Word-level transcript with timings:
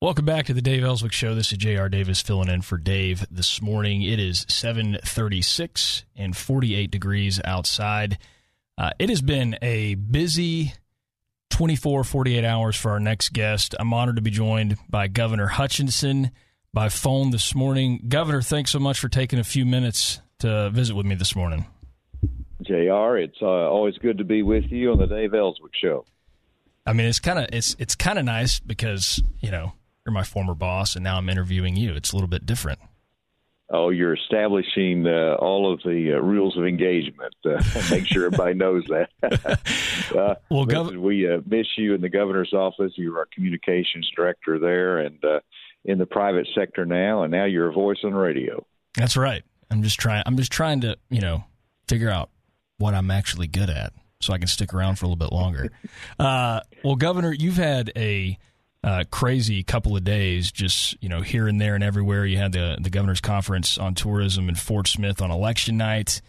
Welcome 0.00 0.26
back 0.26 0.46
to 0.46 0.54
the 0.54 0.62
Dave 0.62 0.84
Elswick 0.84 1.10
Show. 1.10 1.34
This 1.34 1.50
is 1.50 1.58
J.R. 1.58 1.88
Davis 1.88 2.22
filling 2.22 2.48
in 2.48 2.62
for 2.62 2.78
Dave 2.78 3.26
this 3.32 3.60
morning. 3.60 4.02
It 4.02 4.20
is 4.20 4.46
736 4.48 6.04
and 6.14 6.36
48 6.36 6.88
degrees 6.88 7.40
outside. 7.44 8.16
Uh, 8.78 8.92
it 9.00 9.08
has 9.08 9.20
been 9.22 9.58
a 9.60 9.96
busy 9.96 10.74
24, 11.50 12.04
48 12.04 12.44
hours 12.44 12.76
for 12.76 12.92
our 12.92 13.00
next 13.00 13.32
guest. 13.32 13.74
I'm 13.80 13.92
honored 13.92 14.14
to 14.14 14.22
be 14.22 14.30
joined 14.30 14.76
by 14.88 15.08
Governor 15.08 15.48
Hutchinson 15.48 16.30
by 16.72 16.90
phone 16.90 17.32
this 17.32 17.52
morning. 17.56 18.04
Governor, 18.06 18.40
thanks 18.40 18.70
so 18.70 18.78
much 18.78 19.00
for 19.00 19.08
taking 19.08 19.40
a 19.40 19.44
few 19.44 19.66
minutes 19.66 20.20
to 20.38 20.70
visit 20.70 20.94
with 20.94 21.06
me 21.06 21.16
this 21.16 21.34
morning. 21.34 21.66
JR, 22.62 23.16
it's 23.16 23.42
uh, 23.42 23.46
always 23.46 23.98
good 23.98 24.18
to 24.18 24.24
be 24.24 24.44
with 24.44 24.66
you 24.70 24.92
on 24.92 24.98
the 24.98 25.06
Dave 25.06 25.34
Elswick 25.34 25.72
Show. 25.74 26.04
I 26.86 26.92
mean, 26.92 27.06
it's 27.08 27.18
kind 27.18 27.40
of 27.40 27.46
it's 27.52 27.74
it's 27.80 27.96
kind 27.96 28.16
of 28.16 28.24
nice 28.24 28.60
because 28.60 29.20
you 29.40 29.50
know 29.50 29.72
you're 30.08 30.14
my 30.14 30.24
former 30.24 30.54
boss, 30.54 30.96
and 30.96 31.04
now 31.04 31.18
I'm 31.18 31.28
interviewing 31.28 31.76
you. 31.76 31.94
It's 31.94 32.12
a 32.12 32.16
little 32.16 32.28
bit 32.28 32.46
different. 32.46 32.80
Oh, 33.70 33.90
you're 33.90 34.14
establishing 34.14 35.06
uh, 35.06 35.36
all 35.38 35.70
of 35.70 35.80
the 35.84 36.14
uh, 36.14 36.22
rules 36.22 36.56
of 36.56 36.64
engagement. 36.64 37.34
Uh, 37.44 37.62
make 37.90 38.06
sure 38.06 38.24
everybody 38.24 38.54
knows 38.54 38.84
that. 38.86 39.10
uh, 40.16 40.36
well, 40.50 40.64
gov- 40.64 40.96
we 40.96 41.30
uh, 41.30 41.40
miss 41.44 41.66
you 41.76 41.94
in 41.94 42.00
the 42.00 42.08
governor's 42.08 42.54
office. 42.54 42.92
You're 42.96 43.18
our 43.18 43.28
communications 43.34 44.10
director 44.16 44.58
there, 44.58 45.00
and 45.00 45.22
uh, 45.22 45.40
in 45.84 45.98
the 45.98 46.06
private 46.06 46.48
sector 46.54 46.86
now, 46.86 47.24
and 47.24 47.30
now 47.30 47.44
you're 47.44 47.68
a 47.68 47.72
voice 47.72 47.98
on 48.02 48.14
radio. 48.14 48.64
That's 48.94 49.18
right. 49.18 49.42
I'm 49.70 49.82
just 49.82 50.00
trying. 50.00 50.22
I'm 50.24 50.38
just 50.38 50.50
trying 50.50 50.80
to, 50.80 50.96
you 51.10 51.20
know, 51.20 51.44
figure 51.86 52.08
out 52.08 52.30
what 52.78 52.94
I'm 52.94 53.10
actually 53.10 53.48
good 53.48 53.68
at, 53.68 53.92
so 54.22 54.32
I 54.32 54.38
can 54.38 54.48
stick 54.48 54.72
around 54.72 54.96
for 54.96 55.04
a 55.04 55.08
little 55.08 55.16
bit 55.28 55.32
longer. 55.32 55.68
uh, 56.18 56.60
well, 56.82 56.96
Governor, 56.96 57.34
you've 57.34 57.58
had 57.58 57.92
a 57.94 58.38
uh, 58.84 59.04
crazy 59.10 59.62
couple 59.62 59.96
of 59.96 60.04
days, 60.04 60.52
just 60.52 60.96
you 61.02 61.08
know 61.08 61.20
here 61.20 61.48
and 61.48 61.60
there 61.60 61.74
and 61.74 61.82
everywhere. 61.82 62.24
You 62.24 62.38
had 62.38 62.52
the 62.52 62.78
the 62.80 62.90
governor's 62.90 63.20
conference 63.20 63.76
on 63.76 63.94
tourism 63.94 64.48
in 64.48 64.54
Fort 64.54 64.86
Smith 64.86 65.20
on 65.20 65.30
election 65.30 65.76
night. 65.76 66.22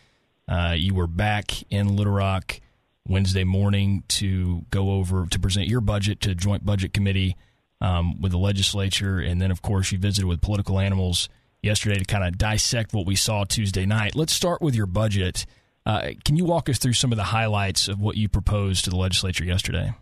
Uh, 0.47 0.73
you 0.75 0.95
were 0.95 1.07
back 1.07 1.51
in 1.69 1.95
Little 1.95 2.13
Rock 2.13 2.59
Wednesday 3.07 3.43
morning 3.43 4.03
to 4.07 4.65
go 4.71 4.91
over 4.93 5.27
to 5.27 5.39
present 5.39 5.67
your 5.67 5.81
budget 5.81 6.21
to 6.21 6.33
Joint 6.33 6.65
Budget 6.65 6.93
Committee 6.93 7.35
um, 7.81 8.19
with 8.19 8.31
the 8.31 8.39
legislature, 8.39 9.19
and 9.19 9.39
then 9.41 9.51
of 9.51 9.61
course 9.61 9.91
you 9.91 9.99
visited 9.99 10.27
with 10.27 10.41
political 10.41 10.79
animals 10.79 11.29
yesterday 11.61 11.99
to 11.99 12.05
kind 12.05 12.23
of 12.23 12.37
dissect 12.37 12.93
what 12.93 13.05
we 13.05 13.15
saw 13.15 13.43
Tuesday 13.43 13.85
night. 13.85 14.15
Let's 14.15 14.33
start 14.33 14.61
with 14.61 14.75
your 14.75 14.85
budget. 14.87 15.45
Uh, 15.85 16.09
can 16.25 16.35
you 16.35 16.45
walk 16.45 16.67
us 16.67 16.77
through 16.77 16.93
some 16.93 17.11
of 17.11 17.17
the 17.17 17.25
highlights 17.25 17.87
of 17.87 17.99
what 18.01 18.17
you 18.17 18.27
proposed 18.27 18.85
to 18.85 18.89
the 18.89 18.97
legislature 18.97 19.45
yesterday? 19.45 19.93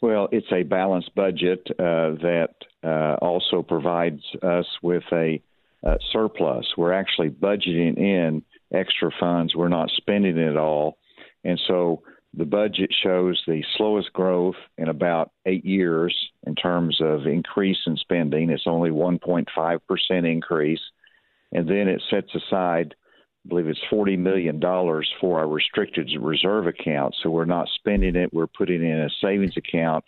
Well, 0.00 0.28
it's 0.30 0.52
a 0.52 0.62
balanced 0.62 1.14
budget 1.14 1.66
uh, 1.70 2.16
that 2.22 2.54
uh, 2.84 3.16
also 3.22 3.62
provides 3.62 4.22
us 4.42 4.66
with 4.82 5.04
a 5.12 5.42
uh, 5.86 5.96
surplus. 6.12 6.66
We're 6.76 6.92
actually 6.92 7.30
budgeting 7.30 7.96
in 7.96 8.42
extra 8.72 9.10
funds. 9.18 9.54
We're 9.54 9.68
not 9.68 9.90
spending 9.96 10.36
it 10.36 10.56
all. 10.56 10.98
And 11.44 11.60
so 11.66 12.02
the 12.34 12.44
budget 12.44 12.90
shows 13.02 13.42
the 13.46 13.62
slowest 13.76 14.12
growth 14.12 14.56
in 14.76 14.88
about 14.88 15.30
eight 15.46 15.64
years 15.64 16.14
in 16.46 16.54
terms 16.54 16.98
of 17.00 17.26
increase 17.26 17.78
in 17.86 17.96
spending. 17.96 18.50
It's 18.50 18.66
only 18.66 18.90
1.5% 18.90 20.30
increase. 20.30 20.80
And 21.52 21.68
then 21.68 21.88
it 21.88 22.02
sets 22.10 22.34
aside 22.34 22.94
I 23.46 23.48
believe 23.48 23.68
it's 23.68 23.78
$40 23.92 24.18
million 24.18 24.60
for 25.20 25.38
our 25.38 25.46
restricted 25.46 26.10
reserve 26.20 26.66
account. 26.66 27.14
So 27.22 27.30
we're 27.30 27.44
not 27.44 27.68
spending 27.76 28.16
it, 28.16 28.34
we're 28.34 28.48
putting 28.48 28.82
in 28.82 29.02
a 29.02 29.10
savings 29.20 29.56
account 29.56 30.04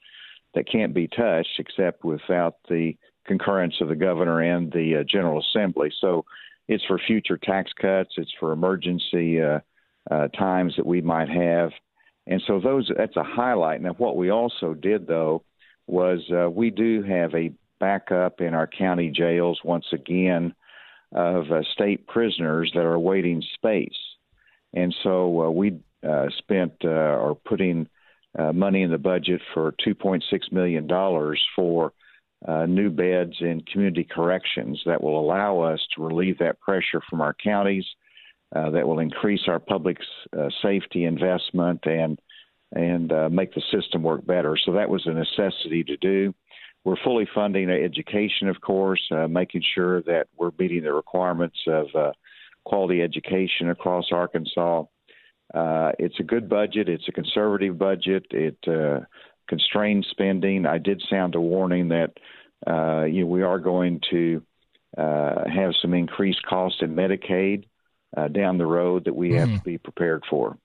that 0.55 0.69
can't 0.69 0.93
be 0.93 1.07
touched 1.07 1.61
except 1.61 2.05
without 2.05 2.57
the 2.69 2.97
concurrence 3.27 3.77
of 3.81 3.89
the 3.89 3.95
governor 3.95 4.41
and 4.41 4.73
the 4.73 4.97
uh, 4.97 5.05
General 5.05 5.41
Assembly. 5.41 5.93
So 6.01 6.25
it's 6.67 6.85
for 6.87 6.99
future 6.99 7.37
tax 7.37 7.71
cuts, 7.81 8.15
it's 8.17 8.35
for 8.41 8.51
emergency 8.51 9.41
uh, 9.41 9.61
uh, 10.11 10.27
times 10.29 10.75
that 10.77 10.87
we 10.87 11.01
might 11.01 11.29
have. 11.29 11.71
And 12.27 12.43
so 12.45 12.59
those 12.59 12.91
that's 12.97 13.17
a 13.17 13.23
highlight. 13.23 13.83
Now, 13.83 13.95
what 13.99 14.17
we 14.17 14.31
also 14.31 14.75
did, 14.75 15.07
though, 15.07 15.45
was 15.87 16.21
uh, 16.33 16.51
we 16.51 16.71
do 16.71 17.05
have 17.05 17.35
a 17.37 17.53
backup 17.79 18.41
in 18.41 18.53
our 18.53 18.67
county 18.67 19.11
jails 19.11 19.61
once 19.63 19.87
again 19.93 20.55
of 21.13 21.51
uh, 21.51 21.63
state 21.73 22.07
prisoners 22.07 22.71
that 22.75 22.85
are 22.85 22.95
awaiting 22.95 23.43
space. 23.55 23.99
And 24.75 24.95
so 25.03 25.43
uh, 25.43 25.51
we 25.51 25.79
uh, 26.07 26.27
spent 26.39 26.73
uh, 26.85 26.89
or 26.89 27.35
putting 27.35 27.89
uh, 28.39 28.53
money 28.53 28.83
in 28.83 28.91
the 28.91 28.99
budget 28.99 29.41
for 29.55 29.75
$2.6 29.87 30.23
million 30.53 30.89
for 31.57 31.93
uh, 32.47 32.67
new 32.67 32.91
beds 32.91 33.35
in 33.41 33.63
community 33.63 34.05
corrections 34.09 34.81
that 34.87 35.03
will 35.03 35.19
allow 35.19 35.61
us 35.61 35.81
to 35.95 36.05
relieve 36.05 36.39
that 36.39 36.61
pressure 36.61 37.01
from 37.09 37.21
our 37.21 37.35
counties, 37.35 37.85
that 38.53 38.87
will 38.87 39.01
increase 39.01 39.43
our 39.49 39.59
public 39.59 39.99
safety 40.63 41.05
investment 41.05 41.81
and 41.85 42.19
and 42.73 43.11
make 43.35 43.55
the 43.55 43.63
system 43.73 44.03
work 44.03 44.25
better. 44.27 44.57
So 44.63 44.73
that 44.73 44.91
was 44.91 45.07
a 45.07 45.13
necessity 45.13 45.83
to 45.85 45.97
do. 45.97 46.35
We're 46.85 46.97
fully 47.05 47.29
funding 47.35 47.69
education, 47.71 48.49
of 48.49 48.61
course, 48.61 49.03
uh, 49.11 49.29
making 49.29 49.63
sure 49.75 50.03
that 50.03 50.29
we're 50.37 50.53
meeting 50.59 50.85
the 50.85 50.93
requirements 50.93 51.59
of 51.67 51.87
uh, 51.95 52.13
quality 52.65 53.03
education 53.03 53.69
across 53.69 54.07
Arkansas. 54.13 54.85
Uh, 55.53 55.93
it's 55.99 56.19
a 56.21 56.23
good 56.23 56.49
budget. 56.49 56.89
It's 56.89 57.09
a 57.09 57.13
conservative 57.13 57.79
budget. 57.79 58.27
It 58.31 58.59
uh, 58.67 59.01
constrains 59.49 60.07
spending. 60.11 60.67
I 60.67 60.79
did 60.79 61.03
sound 61.11 61.35
a 61.35 61.41
warning 61.41 61.89
that 61.89 62.13
uh, 62.67 63.05
you 63.05 63.21
know, 63.21 63.27
we 63.27 63.43
are 63.43 63.59
going 63.59 64.01
to 64.11 64.43
uh, 64.97 65.49
have 65.49 65.73
some 65.81 65.95
increased 65.95 66.43
cost 66.45 66.83
in 66.83 66.95
Medicaid 66.95 67.65
down 68.33 68.59
the 68.59 68.67
road 68.67 69.05
that 69.05 69.15
we 69.15 69.31
mm-hmm. 69.31 69.51
have 69.51 69.59
to 69.59 69.65
be 69.65 69.79
prepared 69.79 70.25
for. 70.29 70.59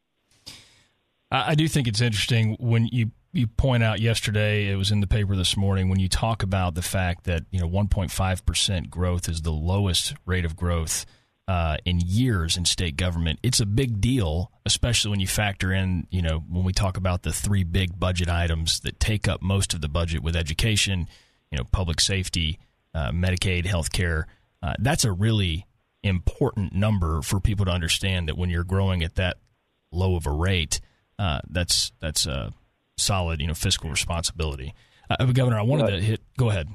I 1.33 1.55
do 1.55 1.67
think 1.67 1.87
it's 1.87 2.01
interesting 2.01 2.55
when 2.59 2.87
you 2.91 3.11
you 3.33 3.47
point 3.47 3.83
out 3.83 3.99
yesterday, 3.99 4.69
it 4.69 4.75
was 4.75 4.91
in 4.91 5.01
the 5.01 5.07
paper 5.07 5.35
this 5.35 5.57
morning, 5.57 5.89
when 5.89 5.99
you 5.99 6.07
talk 6.07 6.43
about 6.43 6.75
the 6.75 6.81
fact 6.81 7.25
that 7.25 7.43
you 7.51 7.59
know 7.59 7.67
1.5 7.67 8.45
percent 8.45 8.89
growth 8.89 9.27
is 9.27 9.41
the 9.41 9.51
lowest 9.51 10.13
rate 10.25 10.45
of 10.45 10.55
growth 10.55 11.05
uh, 11.47 11.77
in 11.83 11.99
years 11.99 12.55
in 12.55 12.63
state 12.63 12.95
government. 12.95 13.39
It's 13.43 13.59
a 13.59 13.65
big 13.65 13.99
deal, 13.99 14.51
especially 14.65 15.11
when 15.11 15.19
you 15.19 15.27
factor 15.27 15.73
in 15.73 16.07
you 16.11 16.21
know 16.21 16.43
when 16.47 16.63
we 16.63 16.73
talk 16.73 16.95
about 16.95 17.23
the 17.23 17.33
three 17.33 17.63
big 17.63 17.99
budget 17.99 18.29
items 18.29 18.79
that 18.81 18.99
take 18.99 19.27
up 19.27 19.41
most 19.41 19.73
of 19.73 19.81
the 19.81 19.89
budget 19.89 20.21
with 20.21 20.35
education, 20.35 21.07
you 21.51 21.57
know, 21.57 21.65
public 21.71 21.99
safety, 21.99 22.59
uh, 22.93 23.11
Medicaid, 23.11 23.65
healthcare. 23.65 24.25
Uh, 24.61 24.75
that's 24.79 25.03
a 25.03 25.11
really 25.11 25.65
important 26.03 26.73
number 26.73 27.21
for 27.21 27.39
people 27.39 27.65
to 27.65 27.71
understand 27.71 28.27
that 28.27 28.37
when 28.37 28.49
you're 28.49 28.63
growing 28.63 29.03
at 29.03 29.15
that 29.15 29.37
low 29.91 30.15
of 30.15 30.27
a 30.27 30.31
rate, 30.31 30.79
uh, 31.17 31.39
that's 31.49 31.91
that's 31.99 32.27
a 32.27 32.53
solid, 32.97 33.41
you 33.41 33.47
know, 33.47 33.53
fiscal 33.53 33.89
responsibility. 33.89 34.73
Uh, 35.09 35.25
Governor, 35.25 35.59
I 35.59 35.63
wanted 35.63 35.91
to 35.91 36.01
hit. 36.01 36.21
Go 36.37 36.49
ahead. 36.49 36.69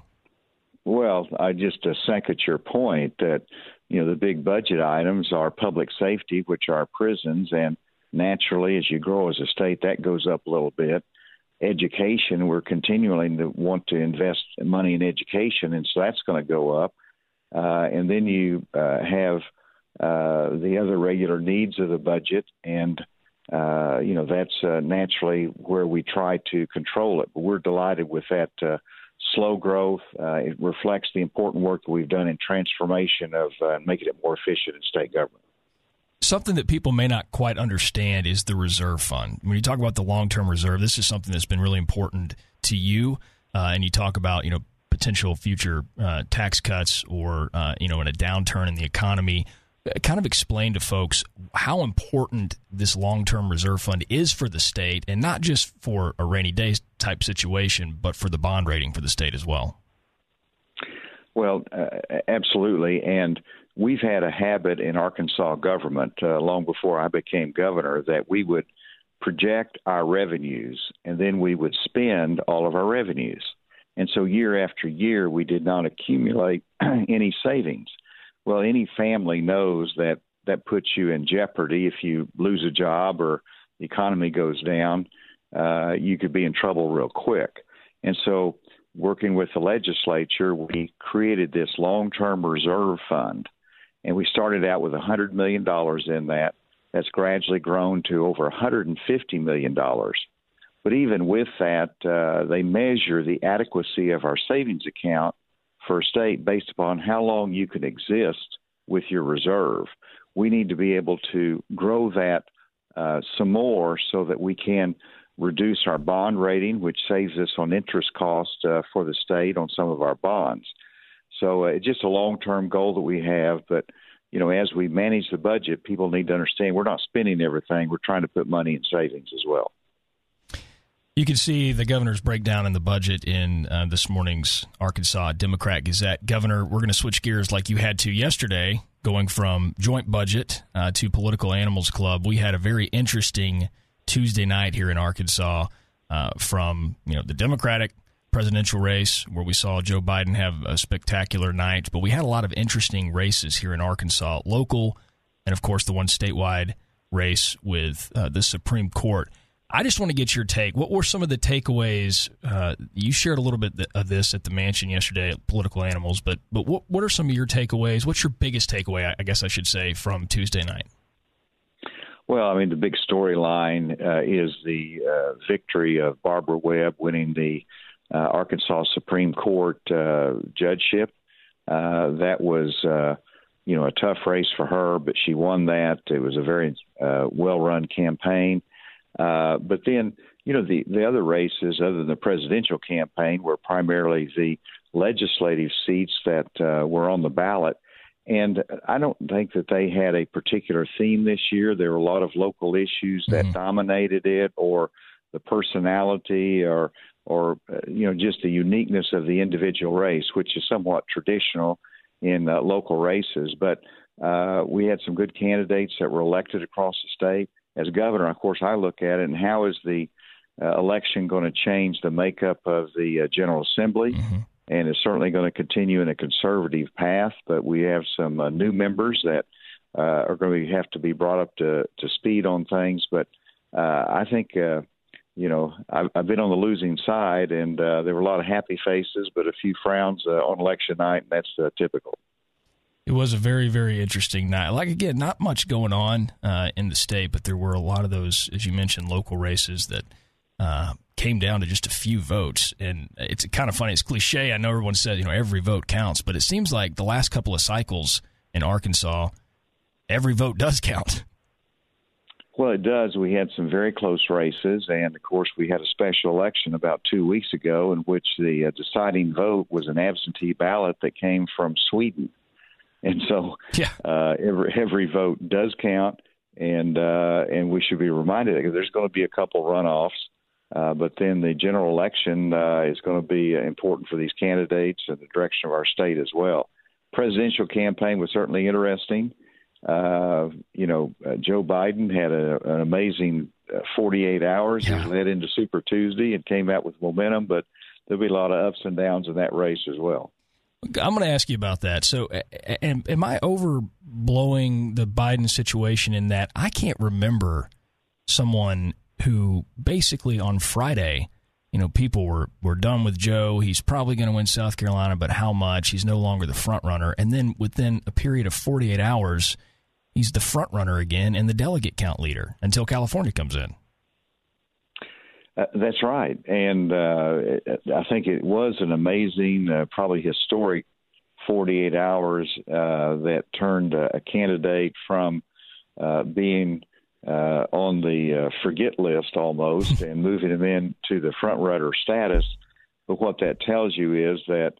Well, 0.85 1.29
I 1.39 1.53
just 1.53 1.85
uh, 1.87 1.95
second 2.07 2.41
your 2.47 2.59
point 2.59 3.15
that 3.19 3.43
you 3.89 4.01
know 4.01 4.11
the 4.11 4.17
big 4.17 4.45
budget 4.45 4.81
items 4.81 5.33
are 5.33 5.51
public 5.51 5.89
safety, 5.99 6.43
which 6.47 6.65
are 6.69 6.89
prisons, 6.93 7.51
and 7.53 7.77
naturally, 8.13 8.77
as 8.77 8.91
you 8.91 8.99
grow 8.99 9.29
as 9.29 9.41
a 9.41 9.47
state, 9.47 9.81
that 9.83 10.03
goes 10.03 10.27
up 10.27 10.47
a 10.47 10.51
little 10.51 10.71
bit. 10.71 11.05
Education, 11.61 12.47
we're 12.47 12.61
continuing 12.61 13.39
to 13.39 13.49
want 13.49 13.87
to 13.89 13.97
invest 13.97 14.45
money 14.63 14.95
in 14.95 15.03
education, 15.03 15.75
and 15.75 15.89
so 15.93 16.01
that's 16.01 16.23
going 16.25 16.43
to 16.43 16.49
go 16.49 16.71
up. 16.71 16.95
Uh, 17.55 17.89
and 17.93 18.09
then 18.09 18.27
you 18.27 18.65
uh, 18.75 18.99
have 19.03 19.41
uh, 19.99 20.57
the 20.57 20.79
other 20.81 20.97
regular 20.97 21.41
needs 21.41 21.79
of 21.79 21.89
the 21.89 21.99
budget, 21.99 22.45
and 22.63 23.01
uh, 23.53 24.01
you 24.01 24.15
know 24.15 24.27
that's 24.27 24.55
uh, 24.63 24.81
naturally 24.81 25.45
where 25.45 25.87
we 25.87 26.03
try 26.03 26.39
to 26.51 26.67
control 26.67 27.23
it. 27.23 27.31
But 27.35 27.41
we're 27.41 27.59
delighted 27.59 28.09
with 28.09 28.25
that 28.31 28.51
uh, 28.61 28.77
slow 29.35 29.57
growth. 29.57 30.03
Uh, 30.19 30.35
it 30.35 30.61
reflects 30.61 31.09
the 31.15 31.23
important 31.23 31.65
work 31.65 31.83
that 31.87 31.91
we've 31.91 32.09
done 32.09 32.29
in 32.29 32.37
transformation 32.45 33.35
of 33.35 33.53
uh, 33.63 33.79
making 33.87 34.09
it 34.09 34.17
more 34.23 34.35
efficient 34.35 34.77
in 34.77 34.83
state 34.83 35.15
government. 35.15 35.45
Something 36.21 36.57
that 36.57 36.67
people 36.67 36.93
may 36.93 37.07
not 37.07 37.31
quite 37.31 37.57
understand 37.57 38.27
is 38.27 38.45
the 38.45 38.57
reserve 38.57 39.01
fund. 39.01 39.39
When 39.43 39.57
you 39.57 39.63
talk 39.63 39.79
about 39.79 39.95
the 39.95 40.03
long 40.03 40.29
term 40.29 40.49
reserve, 40.49 40.81
this 40.81 40.99
is 40.99 41.07
something 41.07 41.33
that's 41.33 41.47
been 41.47 41.61
really 41.61 41.79
important 41.79 42.35
to 42.63 42.77
you. 42.77 43.19
and 43.55 43.83
you 43.83 43.91
talk 43.91 44.17
about 44.19 44.45
you 44.45 44.51
know 44.51 44.61
potential 44.91 45.35
future 45.35 45.85
tax 46.29 46.61
cuts 46.61 47.03
or 47.09 47.51
you 47.81 47.89
know 47.89 48.01
in 48.03 48.09
a 48.09 48.13
downturn 48.13 48.69
in 48.69 48.75
the 48.75 48.85
economy. 48.85 49.47
Kind 50.03 50.19
of 50.19 50.27
explain 50.27 50.75
to 50.75 50.81
folks 50.81 51.25
how 51.55 51.83
important 51.83 52.57
this 52.71 52.97
long-term 52.97 53.51
reserve 53.51 53.81
fund 53.83 54.05
is 54.09 54.33
for 54.33 54.49
the 54.49 54.61
state, 54.61 55.05
and 55.09 55.21
not 55.21 55.41
just 55.41 55.73
for 55.81 56.15
a 56.19 56.25
rainy 56.25 56.53
day 56.53 56.75
type 56.99 57.23
situation, 57.23 57.99
but 58.01 58.17
for 58.17 58.29
the 58.29 58.39
bond 58.39 58.67
rating 58.67 58.93
for 58.93 59.01
the 59.01 59.09
state 59.09 59.35
as 59.35 59.47
well. 59.47 59.81
Well, 61.35 61.63
uh, 61.71 62.19
absolutely, 62.27 63.03
and 63.03 63.41
we've 63.77 64.01
had 64.01 64.25
a 64.25 64.31
habit 64.31 64.81
in 64.81 64.97
Arkansas 64.97 65.55
government 65.57 66.15
uh, 66.23 66.41
long 66.41 66.65
before 66.65 67.01
I 67.01 67.09
became 67.09 67.53
governor 67.53 68.03
that 68.09 68.29
we 68.29 68.43
would 68.43 68.67
project 69.21 69.79
our 69.87 70.05
revenues 70.05 70.81
and 71.05 71.19
then 71.19 71.39
we 71.39 71.55
would 71.55 71.77
spend 71.85 72.41
all 72.41 72.67
of 72.67 72.75
our 72.75 72.87
revenues. 72.87 73.45
And 73.97 74.09
so 74.13 74.25
year 74.25 74.63
after 74.63 74.89
year, 74.89 75.29
we 75.29 75.45
did 75.45 75.65
not 75.65 75.87
accumulate 75.87 76.63
any 76.83 77.35
savings. 77.45 77.89
Well, 78.49 78.63
any 78.63 78.89
family 78.97 79.43
knows 79.43 79.93
that 79.99 80.21
that 80.47 80.65
puts 80.65 80.89
you 80.97 81.11
in 81.11 81.27
jeopardy 81.27 81.87
if 81.87 82.03
you 82.03 82.29
lose 82.39 82.65
a 82.67 82.71
job 82.71 83.21
or 83.21 83.43
the 83.79 83.85
economy 83.85 84.31
goes 84.31 84.63
down. 84.63 85.07
Uh, 85.55 85.93
you 85.93 86.17
could 86.17 86.33
be 86.33 86.47
in 86.47 86.55
trouble 86.55 86.91
real 86.91 87.11
quick. 87.11 87.57
And 88.03 88.17
so, 88.25 88.57
working 88.97 89.35
with 89.35 89.51
the 89.53 89.61
legislature, 89.61 90.55
we 90.55 90.95
created 90.99 91.53
this 91.53 91.69
long 91.77 92.11
term 92.11 92.47
reserve 92.47 92.97
fund. 93.07 93.47
And 94.03 94.17
we 94.17 94.25
started 94.25 94.65
out 94.65 94.81
with 94.81 94.93
$100 94.95 95.33
million 95.35 95.61
in 96.07 96.27
that. 96.29 96.55
That's 96.95 97.09
gradually 97.11 97.61
grown 97.61 98.03
to 98.09 98.25
over 98.25 98.51
$150 98.51 98.97
million. 99.43 99.75
But 99.75 100.93
even 100.95 101.27
with 101.27 101.49
that, 101.59 101.91
uh, 102.03 102.49
they 102.49 102.63
measure 102.63 103.23
the 103.23 103.43
adequacy 103.43 104.13
of 104.13 104.25
our 104.25 104.39
savings 104.49 104.85
account 104.87 105.35
for 105.89 105.99
a 105.99 106.05
state 106.05 106.45
based 106.45 106.71
upon 106.71 106.99
how 106.99 107.23
long 107.23 107.53
you 107.53 107.67
can 107.67 107.83
exist 107.83 108.59
with 108.87 109.05
your 109.09 109.25
reserve. 109.25 109.87
We 110.37 110.51
need 110.51 110.69
to 110.69 110.77
be 110.77 110.95
able 110.95 111.19
to 111.33 111.65
grow 111.75 112.11
that 112.13 112.45
uh, 112.97 113.21
some 113.37 113.51
more 113.51 113.99
so 114.13 114.25
that 114.27 114.41
we 114.41 114.55
can 114.55 114.95
reduce 115.39 115.85
our 115.87 115.99
bond 115.99 116.41
rating, 116.41 116.81
which 116.81 116.99
saves 117.09 117.37
us 117.39 117.51
on 117.59 117.73
interest 117.73 118.13
cost 118.15 118.65
uh, 118.65 118.83
for 118.93 119.05
the 119.05 119.15
state 119.15 119.57
on 119.57 119.69
some 119.69 119.89
of 119.89 120.03
our 120.03 120.15
bonds. 120.17 120.67
So 121.41 121.65
uh, 121.65 121.69
it's 121.69 121.85
just 121.85 122.05
a 122.05 122.09
long 122.09 122.39
term 122.39 122.69
goal 122.69 122.95
that 122.95 123.01
we 123.01 123.23
have, 123.25 123.61
but 123.69 123.85
you 124.31 124.39
know, 124.39 124.51
as 124.51 124.73
we 124.75 124.89
manage 124.89 125.31
the 125.31 125.39
budget, 125.39 125.85
people 125.85 126.11
need 126.11 126.27
to 126.27 126.35
understand 126.35 126.75
we're 126.75 126.83
not 126.83 127.01
spending 127.01 127.41
everything. 127.41 127.89
We're 127.89 127.97
trying 128.05 128.23
to 128.23 128.29
put 128.29 128.47
money 128.47 128.75
in 128.75 128.83
savings 128.85 129.31
as 129.35 129.43
well. 129.47 129.73
You 131.19 131.25
can 131.25 131.35
see 131.35 131.73
the 131.73 131.85
governor's 131.85 132.21
breakdown 132.21 132.65
in 132.65 132.75
the 132.75 132.79
budget 132.79 133.25
in 133.25 133.67
uh, 133.67 133.87
this 133.91 134.09
morning's 134.09 134.65
Arkansas 134.81 135.33
Democrat 135.33 135.83
Gazette. 135.83 136.25
Governor, 136.25 136.65
we're 136.65 136.79
going 136.79 136.91
to 136.91 136.95
switch 136.95 137.23
gears 137.23 137.51
like 137.51 137.69
you 137.69 137.77
had 137.77 137.99
to 137.99 138.13
yesterday, 138.13 138.83
going 139.03 139.27
from 139.27 139.75
joint 139.81 140.09
budget 140.09 140.63
uh, 140.77 140.93
to 140.93 141.11
political 141.11 141.53
animals 141.53 141.91
club. 141.91 142.25
We 142.25 142.37
had 142.37 142.55
a 142.55 142.59
very 142.59 142.85
interesting 142.87 143.69
Tuesday 144.07 144.47
night 144.47 144.77
here 144.77 144.93
in 144.93 144.97
Arkansas 144.97 145.67
uh, 146.09 146.31
from 146.39 146.95
you 147.05 147.17
know 147.17 147.23
the 147.27 147.35
Democratic 147.35 147.91
presidential 148.31 148.79
race 148.79 149.27
where 149.27 149.45
we 149.45 149.55
saw 149.55 149.81
Joe 149.81 150.01
Biden 150.01 150.37
have 150.37 150.63
a 150.67 150.79
spectacular 150.79 151.53
night, 151.53 151.89
but 151.91 151.99
we 151.99 152.11
had 152.11 152.23
a 152.23 152.29
lot 152.29 152.45
of 152.45 152.53
interesting 152.53 153.13
races 153.13 153.57
here 153.57 153.75
in 153.75 153.81
Arkansas, 153.81 154.43
local, 154.47 154.97
and 155.45 155.53
of 155.53 155.63
course 155.63 155.83
the 155.83 155.93
one 155.93 156.07
statewide 156.07 156.75
race 157.11 157.57
with 157.61 158.13
uh, 158.15 158.29
the 158.29 158.41
Supreme 158.41 158.89
Court. 158.89 159.29
I 159.71 159.83
just 159.83 160.01
want 160.01 160.09
to 160.09 160.15
get 160.15 160.35
your 160.35 160.47
take. 160.47 160.77
What 160.77 160.91
were 160.91 161.03
some 161.03 161.23
of 161.23 161.29
the 161.29 161.37
takeaways? 161.37 162.31
Uh, 162.43 162.75
you 162.95 163.13
shared 163.13 163.37
a 163.37 163.43
little 163.43 163.59
bit 163.59 163.73
of 163.95 164.09
this 164.09 164.33
at 164.33 164.45
the 164.45 164.51
mansion 164.51 164.89
yesterday 164.89 165.31
at 165.31 165.47
Political 165.47 165.85
Animals, 165.85 166.23
but 166.23 166.39
but 166.51 166.67
what 166.67 166.85
what 166.89 167.05
are 167.05 167.11
some 167.11 167.29
of 167.29 167.35
your 167.35 167.47
takeaways? 167.47 168.07
What's 168.07 168.23
your 168.23 168.31
biggest 168.31 168.71
takeaway? 168.71 169.15
I 169.19 169.23
guess 169.23 169.43
I 169.43 169.49
should 169.49 169.67
say 169.67 169.93
from 169.93 170.27
Tuesday 170.27 170.63
night. 170.63 170.87
Well, 172.29 172.49
I 172.49 172.59
mean, 172.59 172.69
the 172.69 172.77
big 172.77 172.95
storyline 173.11 173.93
uh, 174.05 174.23
is 174.23 174.55
the 174.65 175.01
uh, 175.07 175.33
victory 175.51 175.99
of 175.99 176.23
Barbara 176.23 176.59
Webb 176.59 176.97
winning 176.99 177.35
the 177.35 177.65
uh, 178.13 178.19
Arkansas 178.19 178.85
Supreme 178.95 179.33
Court 179.33 179.81
uh, 179.91 180.35
judgeship. 180.55 181.11
Uh, 181.67 182.13
that 182.13 182.37
was, 182.41 182.75
you 183.65 183.77
know, 183.77 183.85
a 183.85 183.93
tough 183.93 184.19
race 184.27 184.47
for 184.57 184.67
her, 184.67 184.99
but 184.99 185.15
she 185.25 185.35
won 185.35 185.67
that. 185.67 186.01
It 186.07 186.21
was 186.21 186.37
a 186.37 186.43
very 186.43 186.75
uh, 187.01 187.29
well-run 187.31 187.87
campaign. 187.87 188.63
Uh, 189.19 189.59
but 189.59 189.81
then, 189.85 190.13
you 190.45 190.53
know, 190.53 190.65
the 190.65 190.85
the 190.89 191.07
other 191.07 191.23
races, 191.23 191.81
other 191.81 191.99
than 191.99 192.07
the 192.07 192.17
presidential 192.17 192.79
campaign, 192.79 193.43
were 193.43 193.57
primarily 193.57 194.31
the 194.37 194.59
legislative 194.93 195.71
seats 195.87 196.13
that 196.25 196.47
uh, 196.61 196.87
were 196.87 197.11
on 197.11 197.23
the 197.23 197.29
ballot. 197.29 197.77
And 198.27 198.63
I 198.87 198.99
don't 198.99 199.17
think 199.29 199.55
that 199.55 199.69
they 199.71 199.89
had 199.89 200.15
a 200.15 200.27
particular 200.27 200.87
theme 200.99 201.25
this 201.25 201.41
year. 201.51 201.75
There 201.75 201.91
were 201.91 201.97
a 201.97 202.03
lot 202.03 202.23
of 202.23 202.31
local 202.37 202.75
issues 202.75 203.25
that 203.29 203.47
mm-hmm. 203.47 203.53
dominated 203.53 204.27
it, 204.27 204.53
or 204.57 204.91
the 205.33 205.41
personality, 205.41 206.63
or 206.63 206.93
or 207.25 207.59
uh, 207.73 207.79
you 207.87 208.07
know 208.07 208.15
just 208.15 208.43
the 208.43 208.51
uniqueness 208.51 209.07
of 209.13 209.27
the 209.27 209.41
individual 209.41 209.95
race, 209.95 210.27
which 210.35 210.57
is 210.57 210.65
somewhat 210.69 211.05
traditional 211.09 211.79
in 212.23 212.49
uh, 212.49 212.61
local 212.61 212.99
races. 212.99 213.55
But 213.59 213.81
uh, 214.23 214.65
we 214.67 214.87
had 214.87 215.01
some 215.05 215.15
good 215.15 215.35
candidates 215.39 215.95
that 216.01 216.11
were 216.11 216.21
elected 216.21 216.63
across 216.63 216.97
the 217.03 217.09
state. 217.15 217.51
As 217.79 217.89
governor, 217.91 218.29
of 218.29 218.39
course, 218.39 218.59
I 218.63 218.75
look 218.75 219.03
at 219.03 219.21
it 219.21 219.25
and 219.25 219.37
how 219.37 219.67
is 219.67 219.79
the 219.85 220.09
uh, 220.61 220.77
election 220.79 221.29
going 221.29 221.45
to 221.45 221.53
change 221.53 221.99
the 222.03 222.11
makeup 222.11 222.61
of 222.67 222.89
the 222.97 223.23
uh, 223.23 223.29
General 223.33 223.63
Assembly? 223.63 224.13
Mm-hmm. 224.13 224.39
And 224.71 224.89
it's 224.89 224.99
certainly 225.03 225.31
going 225.31 225.51
to 225.51 225.57
continue 225.57 226.03
in 226.03 226.09
a 226.09 226.15
conservative 226.15 226.89
path. 226.97 227.33
But 227.47 227.65
we 227.65 227.83
have 227.83 228.03
some 228.17 228.41
uh, 228.41 228.51
new 228.51 228.73
members 228.73 229.23
that 229.25 229.47
are 229.95 230.37
going 230.37 230.67
to 230.67 230.73
have 230.73 230.89
to 230.91 230.99
be 230.99 231.13
brought 231.13 231.41
up 231.41 231.57
to, 231.57 231.85
to 231.99 232.09
speed 232.17 232.45
on 232.45 232.67
things. 232.67 233.07
But 233.11 233.29
I 233.73 234.25
think 234.31 234.51
you 235.39 235.49
know, 235.49 235.73
I've, 235.89 236.09
I've 236.17 236.27
been 236.27 236.41
on 236.41 236.51
the 236.51 236.57
losing 236.57 236.99
side, 237.07 237.53
and 237.53 237.81
uh, 237.81 238.03
there 238.03 238.13
were 238.13 238.23
a 238.23 238.25
lot 238.25 238.41
of 238.41 238.47
happy 238.47 238.77
faces, 238.85 239.31
but 239.37 239.47
a 239.47 239.53
few 239.53 239.73
frowns 239.85 240.25
uh, 240.27 240.33
on 240.33 240.59
election 240.59 240.97
night, 240.99 241.23
and 241.23 241.31
that's 241.31 241.49
uh, 241.63 241.71
typical. 241.79 242.19
It 243.09 243.15
was 243.15 243.33
a 243.33 243.39
very, 243.39 243.71
very 243.71 244.03
interesting 244.03 244.51
night. 244.51 244.69
Like 244.69 244.91
again, 244.91 245.17
not 245.17 245.41
much 245.41 245.67
going 245.67 245.95
on 245.95 246.31
uh, 246.43 246.73
in 246.77 246.91
the 246.91 246.95
state, 246.95 247.33
but 247.33 247.45
there 247.45 247.57
were 247.57 247.73
a 247.73 247.81
lot 247.81 248.05
of 248.05 248.11
those, 248.11 248.51
as 248.53 248.67
you 248.67 248.73
mentioned, 248.75 249.09
local 249.09 249.39
races 249.39 249.87
that 249.87 250.05
uh, 250.61 250.93
came 251.17 251.39
down 251.39 251.61
to 251.61 251.67
just 251.67 251.87
a 251.87 251.91
few 251.91 252.21
votes. 252.21 252.75
And 252.79 253.09
it's 253.17 253.47
kind 253.47 253.71
of 253.71 253.77
funny. 253.77 253.95
It's 253.95 254.03
cliche. 254.03 254.53
I 254.53 254.59
know 254.59 254.69
everyone 254.69 254.93
says 254.93 255.17
you 255.17 255.25
know 255.25 255.31
every 255.31 255.61
vote 255.61 255.87
counts, 255.87 256.21
but 256.21 256.37
it 256.37 256.43
seems 256.43 256.71
like 256.71 256.97
the 256.97 257.03
last 257.03 257.31
couple 257.31 257.55
of 257.55 257.63
cycles 257.63 258.21
in 258.53 258.63
Arkansas, 258.63 259.31
every 260.11 260.35
vote 260.35 260.59
does 260.59 260.79
count. 260.79 261.25
Well, 262.59 262.73
it 262.73 262.83
does. 262.83 263.17
We 263.17 263.33
had 263.33 263.49
some 263.57 263.71
very 263.71 263.93
close 263.93 264.29
races, 264.29 264.85
and 264.91 265.17
of 265.17 265.23
course, 265.23 265.49
we 265.57 265.69
had 265.69 265.81
a 265.81 265.87
special 265.87 266.33
election 266.33 266.75
about 266.75 267.01
two 267.11 267.27
weeks 267.27 267.55
ago 267.55 267.95
in 267.95 268.01
which 268.01 268.27
the 268.39 268.67
uh, 268.67 268.71
deciding 268.73 269.33
vote 269.33 269.69
was 269.71 269.89
an 269.89 269.97
absentee 269.97 270.53
ballot 270.53 270.97
that 271.01 271.17
came 271.17 271.47
from 271.57 271.75
Sweden, 271.89 272.29
and 273.03 273.23
so 273.29 273.57
yeah. 273.75 273.91
uh, 274.05 274.35
every 274.39 274.75
every 274.77 275.07
vote 275.07 275.39
does 275.49 275.75
count, 275.81 276.21
and 276.57 276.99
uh, 276.99 277.45
and 277.51 277.71
we 277.71 277.83
should 277.83 277.99
be 277.99 278.11
reminded 278.11 278.57
that 278.57 278.71
there's 278.73 278.91
going 278.91 279.07
to 279.09 279.13
be 279.13 279.25
a 279.25 279.29
couple 279.29 279.63
runoffs, 279.65 280.11
uh, 280.75 280.95
but 280.95 281.13
then 281.19 281.41
the 281.41 281.55
general 281.55 281.91
election 281.91 282.53
uh, 282.53 282.83
is 282.83 283.01
going 283.01 283.21
to 283.21 283.27
be 283.27 283.55
important 283.55 284.09
for 284.09 284.17
these 284.17 284.33
candidates 284.39 285.03
and 285.09 285.19
the 285.19 285.29
direction 285.33 285.69
of 285.69 285.73
our 285.73 285.87
state 285.87 286.19
as 286.19 286.31
well. 286.35 286.69
Presidential 287.13 287.67
campaign 287.67 288.19
was 288.19 288.31
certainly 288.33 288.67
interesting. 288.67 289.33
Uh, 289.87 290.49
you 290.75 290.87
know, 290.87 291.15
uh, 291.25 291.37
Joe 291.37 291.63
Biden 291.63 292.13
had 292.13 292.33
a, 292.33 292.75
an 292.75 292.81
amazing 292.81 293.53
uh, 293.73 293.81
48 293.97 294.43
hours. 294.43 294.89
Yeah. 294.89 295.05
He 295.05 295.09
led 295.09 295.29
into 295.29 295.47
Super 295.55 295.81
Tuesday 295.81 296.35
and 296.35 296.45
came 296.45 296.69
out 296.69 296.85
with 296.85 297.01
momentum, 297.01 297.47
but 297.47 297.65
there'll 298.07 298.21
be 298.21 298.27
a 298.27 298.33
lot 298.33 298.51
of 298.51 298.67
ups 298.67 298.81
and 298.85 298.97
downs 298.97 299.29
in 299.29 299.35
that 299.35 299.53
race 299.53 299.87
as 299.89 299.99
well. 299.99 300.33
I'm 300.85 301.15
going 301.15 301.21
to 301.21 301.29
ask 301.29 301.49
you 301.49 301.57
about 301.57 301.81
that. 301.81 302.05
So, 302.05 302.29
am, 302.83 303.03
am 303.09 303.25
I 303.25 303.39
overblowing 303.41 304.97
the 304.97 305.07
Biden 305.07 305.51
situation 305.51 306.15
in 306.15 306.29
that 306.29 306.51
I 306.55 306.71
can't 306.71 306.99
remember 307.01 307.69
someone 308.27 308.95
who 309.23 309.67
basically 309.83 310.39
on 310.39 310.59
Friday 310.59 311.29
you 311.73 311.79
know, 311.79 311.89
people 311.89 312.27
were, 312.27 312.49
were 312.63 312.75
done 312.75 313.05
with 313.05 313.19
Joe. 313.19 313.61
He's 313.61 313.81
probably 313.81 314.17
going 314.17 314.29
to 314.29 314.35
win 314.35 314.47
South 314.47 314.77
Carolina, 314.77 315.17
but 315.17 315.31
how 315.31 315.53
much? 315.53 315.91
He's 315.91 316.05
no 316.05 316.19
longer 316.19 316.47
the 316.47 316.55
front 316.55 316.85
runner. 316.85 317.15
And 317.19 317.33
then 317.33 317.55
within 317.59 318.01
a 318.07 318.11
period 318.11 318.47
of 318.47 318.55
48 318.55 318.99
hours, 318.99 319.57
he's 320.15 320.33
the 320.33 320.41
front 320.41 320.73
runner 320.73 320.99
again 320.99 321.35
and 321.35 321.49
the 321.49 321.55
delegate 321.55 321.97
count 321.97 322.21
leader 322.21 322.57
until 322.63 322.87
California 322.87 323.33
comes 323.33 323.55
in. 323.55 323.75
Uh, 325.59 325.65
that's 325.75 326.03
right. 326.03 326.39
And 326.47 326.93
uh, 326.93 327.41
I 327.95 328.05
think 328.09 328.29
it 328.29 328.45
was 328.45 328.77
an 328.81 328.93
amazing, 328.93 329.69
uh, 329.69 329.87
probably 329.91 330.23
historic 330.23 330.87
48 331.47 331.97
hours 331.97 332.49
uh, 332.69 333.17
that 333.25 333.45
turned 333.59 333.95
a 333.95 334.21
candidate 334.21 334.93
from 335.07 335.43
uh, 336.01 336.23
being 336.23 336.83
on 337.27 338.01
the 338.01 338.51
forget 338.63 338.99
list 338.99 339.37
almost 339.37 340.01
and 340.03 340.23
moving 340.23 340.51
him 340.51 340.63
into 340.63 341.21
the 341.21 341.33
front 341.41 341.61
runner 341.61 341.91
status. 342.03 342.45
but 343.09 343.21
what 343.21 343.41
that 343.41 343.61
tells 343.61 343.97
you 343.97 344.33
is 344.33 344.41
that 344.47 344.75